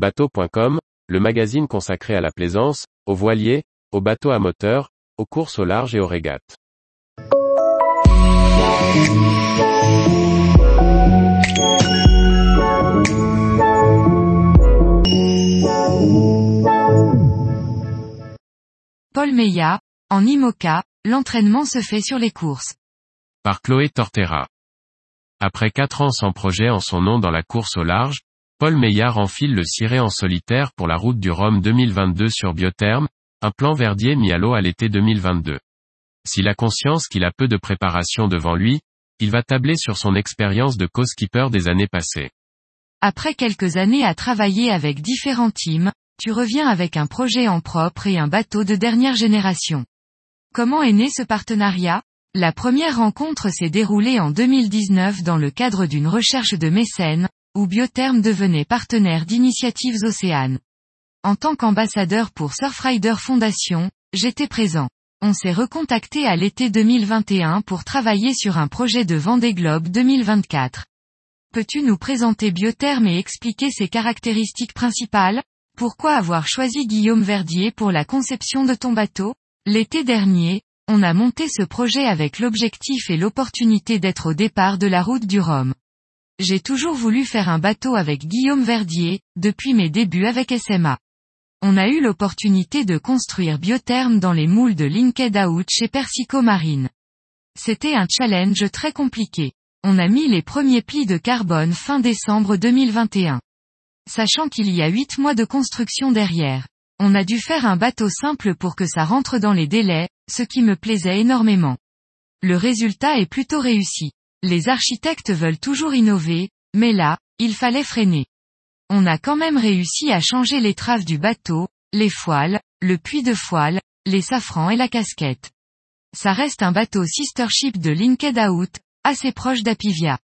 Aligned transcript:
Bateau.com, 0.00 0.78
le 1.08 1.20
magazine 1.20 1.68
consacré 1.68 2.14
à 2.16 2.22
la 2.22 2.32
plaisance, 2.32 2.86
aux 3.04 3.14
voiliers, 3.14 3.64
aux 3.92 4.00
bateaux 4.00 4.30
à 4.30 4.38
moteur, 4.38 4.88
aux 5.18 5.26
courses 5.26 5.58
au 5.58 5.66
large 5.66 5.94
et 5.94 6.00
aux 6.00 6.06
régates. 6.06 6.56
Paul 19.12 19.34
Meillat, 19.34 19.80
en 20.08 20.24
IMOCA, 20.24 20.82
l'entraînement 21.04 21.66
se 21.66 21.82
fait 21.82 22.00
sur 22.00 22.18
les 22.18 22.30
courses. 22.30 22.72
Par 23.42 23.60
Chloé 23.60 23.90
Tortera. 23.90 24.46
Après 25.40 25.70
quatre 25.70 26.00
ans 26.00 26.10
sans 26.10 26.32
projet 26.32 26.70
en 26.70 26.80
son 26.80 27.02
nom 27.02 27.18
dans 27.18 27.30
la 27.30 27.42
course 27.42 27.76
au 27.76 27.84
large, 27.84 28.20
Paul 28.60 28.76
Meillard 28.76 29.16
enfile 29.16 29.54
le 29.54 29.64
ciré 29.64 30.00
en 30.00 30.10
solitaire 30.10 30.72
pour 30.76 30.86
la 30.86 30.96
route 30.96 31.18
du 31.18 31.30
Rhum 31.30 31.62
2022 31.62 32.28
sur 32.28 32.52
Biotherme, 32.52 33.08
un 33.40 33.52
plan 33.52 33.72
verdier 33.72 34.16
mis 34.16 34.32
à 34.32 34.36
l'eau 34.36 34.52
à 34.52 34.60
l'été 34.60 34.90
2022. 34.90 35.58
S'il 36.28 36.46
a 36.46 36.54
conscience 36.54 37.08
qu'il 37.08 37.24
a 37.24 37.32
peu 37.34 37.48
de 37.48 37.56
préparation 37.56 38.28
devant 38.28 38.54
lui, 38.54 38.80
il 39.18 39.30
va 39.30 39.42
tabler 39.42 39.76
sur 39.76 39.96
son 39.96 40.14
expérience 40.14 40.76
de 40.76 40.86
co-skipper 40.86 41.46
des 41.50 41.70
années 41.70 41.86
passées. 41.86 42.28
Après 43.00 43.32
quelques 43.32 43.78
années 43.78 44.04
à 44.04 44.14
travailler 44.14 44.70
avec 44.70 45.00
différents 45.00 45.50
teams, 45.50 45.90
tu 46.22 46.30
reviens 46.30 46.68
avec 46.68 46.98
un 46.98 47.06
projet 47.06 47.48
en 47.48 47.62
propre 47.62 48.08
et 48.08 48.18
un 48.18 48.28
bateau 48.28 48.62
de 48.62 48.76
dernière 48.76 49.16
génération. 49.16 49.86
Comment 50.52 50.82
est 50.82 50.92
né 50.92 51.08
ce 51.08 51.22
partenariat? 51.22 52.02
La 52.34 52.52
première 52.52 52.98
rencontre 52.98 53.48
s'est 53.48 53.70
déroulée 53.70 54.20
en 54.20 54.30
2019 54.30 55.22
dans 55.22 55.38
le 55.38 55.50
cadre 55.50 55.86
d'une 55.86 56.06
recherche 56.06 56.52
de 56.52 56.68
mécènes, 56.68 57.26
où 57.56 57.66
Biotherm 57.66 58.20
devenait 58.20 58.64
partenaire 58.64 59.26
d'Initiatives 59.26 60.04
Océanes. 60.04 60.60
En 61.24 61.34
tant 61.34 61.56
qu'ambassadeur 61.56 62.30
pour 62.30 62.54
Surfrider 62.54 63.14
Foundation, 63.18 63.90
j'étais 64.12 64.46
présent. 64.46 64.88
On 65.20 65.34
s'est 65.34 65.52
recontacté 65.52 66.26
à 66.26 66.36
l'été 66.36 66.70
2021 66.70 67.60
pour 67.62 67.84
travailler 67.84 68.34
sur 68.34 68.56
un 68.56 68.68
projet 68.68 69.04
de 69.04 69.16
Vendée 69.16 69.52
Globe 69.52 69.88
2024. 69.88 70.86
Peux-tu 71.52 71.82
nous 71.82 71.98
présenter 71.98 72.52
Biotherm 72.52 73.06
et 73.08 73.18
expliquer 73.18 73.70
ses 73.70 73.88
caractéristiques 73.88 74.72
principales? 74.72 75.42
Pourquoi 75.76 76.14
avoir 76.14 76.46
choisi 76.46 76.86
Guillaume 76.86 77.22
Verdier 77.22 77.72
pour 77.72 77.90
la 77.90 78.04
conception 78.04 78.64
de 78.64 78.74
ton 78.74 78.92
bateau? 78.92 79.34
L'été 79.66 80.04
dernier, 80.04 80.62
on 80.86 81.02
a 81.02 81.12
monté 81.12 81.48
ce 81.48 81.64
projet 81.64 82.06
avec 82.06 82.38
l'objectif 82.38 83.10
et 83.10 83.16
l'opportunité 83.16 83.98
d'être 83.98 84.30
au 84.30 84.34
départ 84.34 84.78
de 84.78 84.86
la 84.86 85.02
route 85.02 85.26
du 85.26 85.40
Rhum. 85.40 85.74
J'ai 86.40 86.58
toujours 86.58 86.94
voulu 86.94 87.26
faire 87.26 87.50
un 87.50 87.58
bateau 87.58 87.96
avec 87.96 88.26
Guillaume 88.26 88.64
Verdier, 88.64 89.20
depuis 89.36 89.74
mes 89.74 89.90
débuts 89.90 90.24
avec 90.24 90.50
SMA. 90.58 90.96
On 91.60 91.76
a 91.76 91.86
eu 91.86 92.00
l'opportunité 92.00 92.86
de 92.86 92.96
construire 92.96 93.58
Biotherm 93.58 94.20
dans 94.20 94.32
les 94.32 94.46
moules 94.46 94.74
de 94.74 94.86
Linked 94.86 95.36
Out 95.36 95.66
chez 95.70 95.86
Persico 95.86 96.40
Marine. 96.40 96.88
C'était 97.58 97.94
un 97.94 98.06
challenge 98.10 98.70
très 98.72 98.90
compliqué. 98.92 99.52
On 99.84 99.98
a 99.98 100.08
mis 100.08 100.28
les 100.28 100.40
premiers 100.40 100.80
plis 100.80 101.04
de 101.04 101.18
carbone 101.18 101.74
fin 101.74 102.00
décembre 102.00 102.56
2021 102.56 103.40
sachant 104.08 104.48
qu'il 104.48 104.70
y 104.70 104.82
a 104.82 104.88
8 104.88 105.18
mois 105.18 105.34
de 105.34 105.44
construction 105.44 106.10
derrière. 106.10 106.66
On 106.98 107.14
a 107.14 107.22
dû 107.22 107.38
faire 107.38 107.66
un 107.66 107.76
bateau 107.76 108.08
simple 108.08 108.56
pour 108.56 108.76
que 108.76 108.86
ça 108.86 109.04
rentre 109.04 109.38
dans 109.38 109.52
les 109.52 109.68
délais, 109.68 110.08
ce 110.28 110.42
qui 110.42 110.62
me 110.62 110.74
plaisait 110.74 111.20
énormément. 111.20 111.76
Le 112.42 112.56
résultat 112.56 113.18
est 113.18 113.30
plutôt 113.30 113.60
réussi. 113.60 114.12
Les 114.42 114.68
architectes 114.68 115.32
veulent 115.32 115.58
toujours 115.58 115.94
innover, 115.94 116.48
mais 116.74 116.92
là, 116.92 117.18
il 117.38 117.54
fallait 117.54 117.84
freiner. 117.84 118.26
On 118.88 119.06
a 119.06 119.18
quand 119.18 119.36
même 119.36 119.58
réussi 119.58 120.10
à 120.12 120.20
changer 120.20 120.60
les 120.60 120.74
traves 120.74 121.04
du 121.04 121.18
bateau, 121.18 121.68
les 121.92 122.08
foiles, 122.08 122.60
le 122.80 122.96
puits 122.96 123.22
de 123.22 123.34
foile, 123.34 123.80
les 124.06 124.22
safrans 124.22 124.70
et 124.70 124.76
la 124.76 124.88
casquette. 124.88 125.50
Ça 126.16 126.32
reste 126.32 126.62
un 126.62 126.72
bateau 126.72 127.04
sister 127.04 127.46
ship 127.50 127.78
de 127.78 127.90
Linked 127.90 128.38
Out, 128.38 128.78
assez 129.04 129.32
proche 129.32 129.62
d'Apivia. 129.62 130.18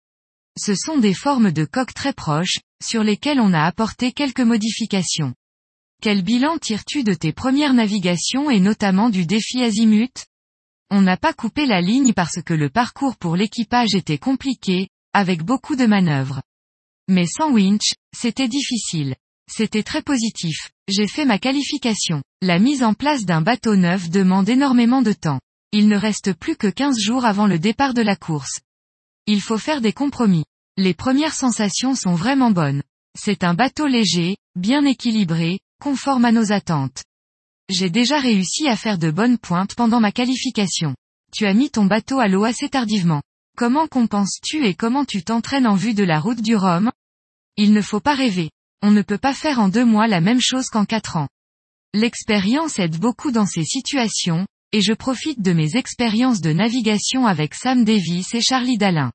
Ce 0.58 0.76
sont 0.76 0.98
des 0.98 1.16
formes 1.16 1.52
de 1.52 1.66
coques 1.66 1.94
très 1.96 2.14
proches, 2.14 2.60
sur 2.84 3.04
lesquelles 3.04 3.40
on 3.40 3.54
a 3.54 3.64
apporté 3.64 4.12
quelques 4.12 4.42
modifications. 4.42 5.34
Quel 6.02 6.22
bilan 6.22 6.58
tires-tu 6.60 7.04
de 7.04 7.14
tes 7.14 7.34
premières 7.34 7.74
navigations 7.74 8.52
et 8.52 8.60
notamment 8.60 9.10
du 9.10 9.26
défi 9.26 9.64
Azimut? 9.64 10.26
On 10.92 11.02
n'a 11.02 11.18
pas 11.18 11.34
coupé 11.34 11.66
la 11.66 11.82
ligne 11.82 12.14
parce 12.14 12.42
que 12.42 12.54
le 12.54 12.70
parcours 12.70 13.18
pour 13.18 13.36
l'équipage 13.36 13.96
était 13.96 14.18
compliqué, 14.18 14.90
avec 15.14 15.44
beaucoup 15.44 15.76
de 15.76 15.86
manœuvres. 15.86 16.42
Mais 17.08 17.26
sans 17.26 17.52
winch, 17.52 17.94
c'était 18.16 18.48
difficile. 18.48 19.16
C'était 19.52 19.84
très 19.84 20.02
positif. 20.02 20.72
J'ai 20.88 21.08
fait 21.08 21.26
ma 21.26 21.40
qualification. 21.40 22.24
La 22.42 22.60
mise 22.60 22.84
en 22.84 22.94
place 22.94 23.26
d'un 23.26 23.42
bateau 23.42 23.76
neuf 23.76 24.10
demande 24.10 24.50
énormément 24.50 25.02
de 25.02 25.14
temps. 25.14 25.40
Il 25.72 25.88
ne 25.88 25.98
reste 25.98 26.34
plus 26.34 26.56
que 26.56 26.68
15 26.68 27.00
jours 27.00 27.26
avant 27.26 27.48
le 27.48 27.60
départ 27.60 27.94
de 27.94 28.02
la 28.02 28.16
course. 28.16 28.60
Il 29.26 29.42
faut 29.42 29.58
faire 29.58 29.82
des 29.82 29.94
compromis. 29.94 30.46
Les 30.78 30.94
premières 30.94 31.34
sensations 31.34 31.96
sont 31.96 32.16
vraiment 32.16 32.52
bonnes. 32.52 32.84
C'est 33.18 33.44
un 33.44 33.54
bateau 33.54 33.88
léger, 33.88 34.38
bien 34.56 34.86
équilibré, 34.86 35.60
conforme 35.82 36.26
à 36.26 36.32
nos 36.32 36.52
attentes. 36.52 37.04
J'ai 37.70 37.90
déjà 37.90 38.20
réussi 38.20 38.68
à 38.68 38.76
faire 38.76 38.98
de 38.98 39.10
bonnes 39.10 39.38
pointes 39.38 39.76
pendant 39.76 40.00
ma 40.00 40.12
qualification. 40.12 40.96
Tu 41.32 41.46
as 41.46 41.54
mis 41.54 41.70
ton 41.70 41.86
bateau 41.86 42.20
à 42.20 42.28
l'eau 42.28 42.44
assez 42.44 42.70
tardivement. 42.70 43.22
Comment 43.56 43.88
compenses-tu 43.88 44.66
et 44.66 44.74
comment 44.74 45.06
tu 45.06 45.24
t'entraînes 45.24 45.68
en 45.68 45.76
vue 45.76 45.94
de 45.94 46.04
la 46.04 46.20
route 46.20 46.42
du 46.42 46.56
Rhum? 46.56 46.92
Il 47.56 47.74
ne 47.74 47.82
faut 47.82 48.00
pas 48.00 48.16
rêver. 48.16 48.50
On 48.82 48.92
ne 48.92 49.02
peut 49.02 49.18
pas 49.18 49.34
faire 49.34 49.60
en 49.60 49.70
deux 49.70 49.86
mois 49.86 50.08
la 50.08 50.22
même 50.22 50.42
chose 50.42 50.70
qu'en 50.70 50.86
quatre 50.86 51.16
ans. 51.16 51.30
L'expérience 51.94 52.80
aide 52.80 52.98
beaucoup 52.98 53.32
dans 53.32 53.46
ces 53.46 53.64
situations, 53.64 54.46
et 54.72 54.82
je 54.82 54.94
profite 54.94 55.42
de 55.42 55.54
mes 55.54 55.76
expériences 55.76 56.42
de 56.42 56.52
navigation 56.52 57.28
avec 57.28 57.54
Sam 57.54 57.86
Davis 57.86 58.34
et 58.34 58.42
Charlie 58.42 58.78
Dalin. 58.78 59.12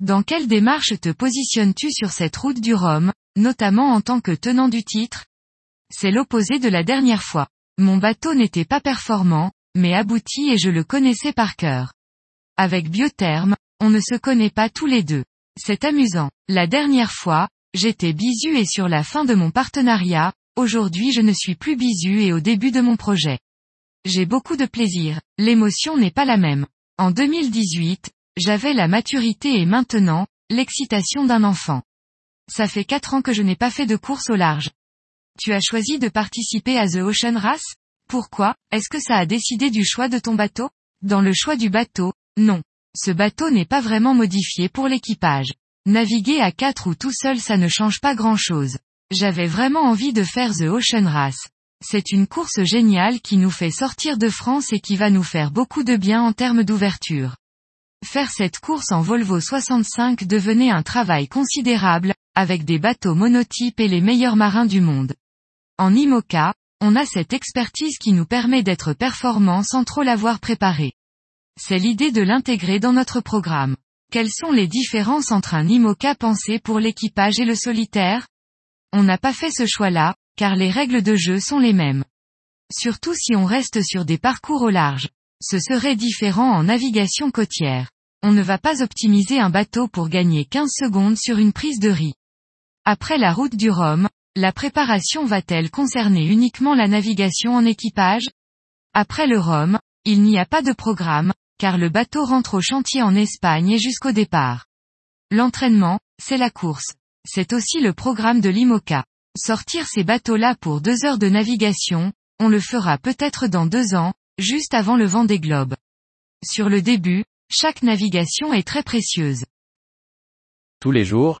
Dans 0.00 0.22
quelle 0.22 0.48
démarche 0.48 0.98
te 1.00 1.10
positionnes-tu 1.10 1.92
sur 1.92 2.10
cette 2.10 2.36
route 2.36 2.60
du 2.60 2.74
Rhum, 2.74 3.12
notamment 3.36 3.92
en 3.92 4.00
tant 4.00 4.20
que 4.20 4.32
tenant 4.32 4.68
du 4.68 4.82
titre? 4.82 5.26
C'est 5.90 6.10
l'opposé 6.10 6.58
de 6.58 6.68
la 6.68 6.82
dernière 6.82 7.22
fois. 7.22 7.46
Mon 7.78 7.98
bateau 7.98 8.34
n'était 8.34 8.64
pas 8.64 8.80
performant, 8.80 9.52
mais 9.74 9.92
abouti 9.92 10.50
et 10.50 10.56
je 10.56 10.70
le 10.70 10.82
connaissais 10.82 11.34
par 11.34 11.56
cœur. 11.56 11.92
Avec 12.56 12.88
Biotherme, 12.88 13.54
on 13.80 13.90
ne 13.90 14.00
se 14.00 14.14
connaît 14.14 14.50
pas 14.50 14.70
tous 14.70 14.86
les 14.86 15.02
deux. 15.02 15.24
C'est 15.60 15.84
amusant. 15.84 16.30
La 16.48 16.66
dernière 16.66 17.12
fois, 17.12 17.48
j'étais 17.74 18.14
bisu 18.14 18.56
et 18.56 18.64
sur 18.64 18.88
la 18.88 19.02
fin 19.02 19.26
de 19.26 19.34
mon 19.34 19.50
partenariat, 19.50 20.32
aujourd'hui 20.56 21.12
je 21.12 21.20
ne 21.20 21.32
suis 21.32 21.54
plus 21.54 21.76
bisu 21.76 22.22
et 22.22 22.32
au 22.32 22.40
début 22.40 22.70
de 22.70 22.80
mon 22.80 22.96
projet. 22.96 23.38
J'ai 24.06 24.24
beaucoup 24.24 24.56
de 24.56 24.66
plaisir, 24.66 25.20
l'émotion 25.36 25.98
n'est 25.98 26.10
pas 26.10 26.24
la 26.24 26.38
même. 26.38 26.66
En 26.96 27.10
2018, 27.10 28.10
j'avais 28.38 28.72
la 28.72 28.88
maturité 28.88 29.60
et 29.60 29.66
maintenant, 29.66 30.26
l'excitation 30.48 31.26
d'un 31.26 31.44
enfant. 31.44 31.82
Ça 32.50 32.68
fait 32.68 32.84
quatre 32.84 33.12
ans 33.12 33.20
que 33.20 33.34
je 33.34 33.42
n'ai 33.42 33.56
pas 33.56 33.70
fait 33.70 33.86
de 33.86 33.96
course 33.96 34.30
au 34.30 34.36
large. 34.36 34.70
Tu 35.38 35.52
as 35.52 35.60
choisi 35.60 35.98
de 35.98 36.08
participer 36.08 36.78
à 36.78 36.88
The 36.88 36.96
Ocean 36.96 37.36
Race? 37.36 37.74
Pourquoi? 38.08 38.54
Est-ce 38.72 38.88
que 38.88 39.00
ça 39.00 39.16
a 39.16 39.26
décidé 39.26 39.70
du 39.70 39.84
choix 39.84 40.08
de 40.08 40.18
ton 40.18 40.34
bateau? 40.34 40.70
Dans 41.02 41.20
le 41.20 41.32
choix 41.34 41.56
du 41.56 41.68
bateau, 41.68 42.12
non. 42.38 42.62
Ce 42.96 43.10
bateau 43.10 43.50
n'est 43.50 43.66
pas 43.66 43.82
vraiment 43.82 44.14
modifié 44.14 44.68
pour 44.70 44.88
l'équipage. 44.88 45.52
Naviguer 45.84 46.40
à 46.40 46.52
quatre 46.52 46.86
ou 46.86 46.94
tout 46.94 47.12
seul 47.12 47.38
ça 47.38 47.58
ne 47.58 47.68
change 47.68 48.00
pas 48.00 48.14
grand 48.14 48.36
chose. 48.36 48.78
J'avais 49.10 49.46
vraiment 49.46 49.82
envie 49.82 50.12
de 50.12 50.24
faire 50.24 50.54
The 50.54 50.62
Ocean 50.62 51.06
Race. 51.06 51.48
C'est 51.84 52.12
une 52.12 52.26
course 52.26 52.62
géniale 52.62 53.20
qui 53.20 53.36
nous 53.36 53.50
fait 53.50 53.70
sortir 53.70 54.16
de 54.16 54.30
France 54.30 54.72
et 54.72 54.80
qui 54.80 54.96
va 54.96 55.10
nous 55.10 55.22
faire 55.22 55.50
beaucoup 55.50 55.84
de 55.84 55.96
bien 55.96 56.22
en 56.22 56.32
termes 56.32 56.64
d'ouverture. 56.64 57.36
Faire 58.04 58.30
cette 58.30 58.58
course 58.58 58.90
en 58.90 59.02
Volvo 59.02 59.40
65 59.40 60.24
devenait 60.24 60.70
un 60.70 60.82
travail 60.82 61.28
considérable, 61.28 62.14
avec 62.34 62.64
des 62.64 62.78
bateaux 62.78 63.14
monotypes 63.14 63.80
et 63.80 63.88
les 63.88 64.00
meilleurs 64.00 64.36
marins 64.36 64.66
du 64.66 64.80
monde. 64.80 65.14
En 65.78 65.94
IMOCA, 65.94 66.54
on 66.80 66.96
a 66.96 67.04
cette 67.04 67.34
expertise 67.34 67.98
qui 67.98 68.12
nous 68.12 68.24
permet 68.24 68.62
d'être 68.62 68.94
performants 68.94 69.62
sans 69.62 69.84
trop 69.84 70.02
l'avoir 70.02 70.40
préparé. 70.40 70.94
C'est 71.60 71.78
l'idée 71.78 72.12
de 72.12 72.22
l'intégrer 72.22 72.80
dans 72.80 72.94
notre 72.94 73.20
programme. 73.20 73.76
Quelles 74.10 74.30
sont 74.30 74.52
les 74.52 74.68
différences 74.68 75.32
entre 75.32 75.54
un 75.54 75.68
IMOCA 75.68 76.14
pensé 76.14 76.58
pour 76.58 76.80
l'équipage 76.80 77.40
et 77.40 77.44
le 77.44 77.54
solitaire? 77.54 78.26
On 78.94 79.02
n'a 79.02 79.18
pas 79.18 79.34
fait 79.34 79.50
ce 79.50 79.66
choix-là, 79.66 80.14
car 80.36 80.56
les 80.56 80.70
règles 80.70 81.02
de 81.02 81.14
jeu 81.14 81.40
sont 81.40 81.58
les 81.58 81.74
mêmes. 81.74 82.04
Surtout 82.72 83.14
si 83.14 83.36
on 83.36 83.44
reste 83.44 83.82
sur 83.82 84.06
des 84.06 84.18
parcours 84.18 84.62
au 84.62 84.70
large. 84.70 85.10
Ce 85.42 85.58
serait 85.58 85.96
différent 85.96 86.52
en 86.52 86.62
navigation 86.62 87.30
côtière. 87.30 87.90
On 88.22 88.32
ne 88.32 88.42
va 88.42 88.56
pas 88.56 88.82
optimiser 88.82 89.40
un 89.40 89.50
bateau 89.50 89.88
pour 89.88 90.08
gagner 90.08 90.46
15 90.46 90.70
secondes 90.72 91.18
sur 91.18 91.36
une 91.36 91.52
prise 91.52 91.80
de 91.80 91.90
riz. 91.90 92.14
Après 92.86 93.18
la 93.18 93.34
route 93.34 93.56
du 93.56 93.68
Rhum, 93.68 94.08
la 94.36 94.52
préparation 94.52 95.24
va-t-elle 95.24 95.70
concerner 95.70 96.26
uniquement 96.26 96.74
la 96.74 96.88
navigation 96.88 97.54
en 97.54 97.64
équipage? 97.64 98.28
Après 98.92 99.26
le 99.26 99.40
Rhum, 99.40 99.78
il 100.04 100.22
n'y 100.22 100.38
a 100.38 100.44
pas 100.44 100.60
de 100.60 100.72
programme, 100.72 101.32
car 101.58 101.78
le 101.78 101.88
bateau 101.88 102.22
rentre 102.22 102.54
au 102.54 102.60
chantier 102.60 103.00
en 103.00 103.14
Espagne 103.14 103.70
et 103.70 103.78
jusqu'au 103.78 104.12
départ. 104.12 104.66
L'entraînement, 105.30 106.00
c'est 106.22 106.36
la 106.36 106.50
course. 106.50 106.94
C'est 107.26 107.54
aussi 107.54 107.80
le 107.80 107.94
programme 107.94 108.42
de 108.42 108.50
l'IMOCA. 108.50 109.04
Sortir 109.38 109.86
ces 109.86 110.04
bateaux-là 110.04 110.54
pour 110.54 110.82
deux 110.82 111.06
heures 111.06 111.18
de 111.18 111.28
navigation, 111.28 112.12
on 112.38 112.48
le 112.48 112.60
fera 112.60 112.98
peut-être 112.98 113.46
dans 113.46 113.66
deux 113.66 113.94
ans, 113.94 114.12
juste 114.38 114.74
avant 114.74 114.96
le 114.96 115.06
vent 115.06 115.24
des 115.24 115.40
globes. 115.40 115.74
Sur 116.44 116.68
le 116.68 116.82
début, 116.82 117.24
chaque 117.50 117.82
navigation 117.82 118.52
est 118.52 118.66
très 118.66 118.82
précieuse. 118.82 119.44
Tous 120.80 120.90
les 120.90 121.04
jours, 121.06 121.40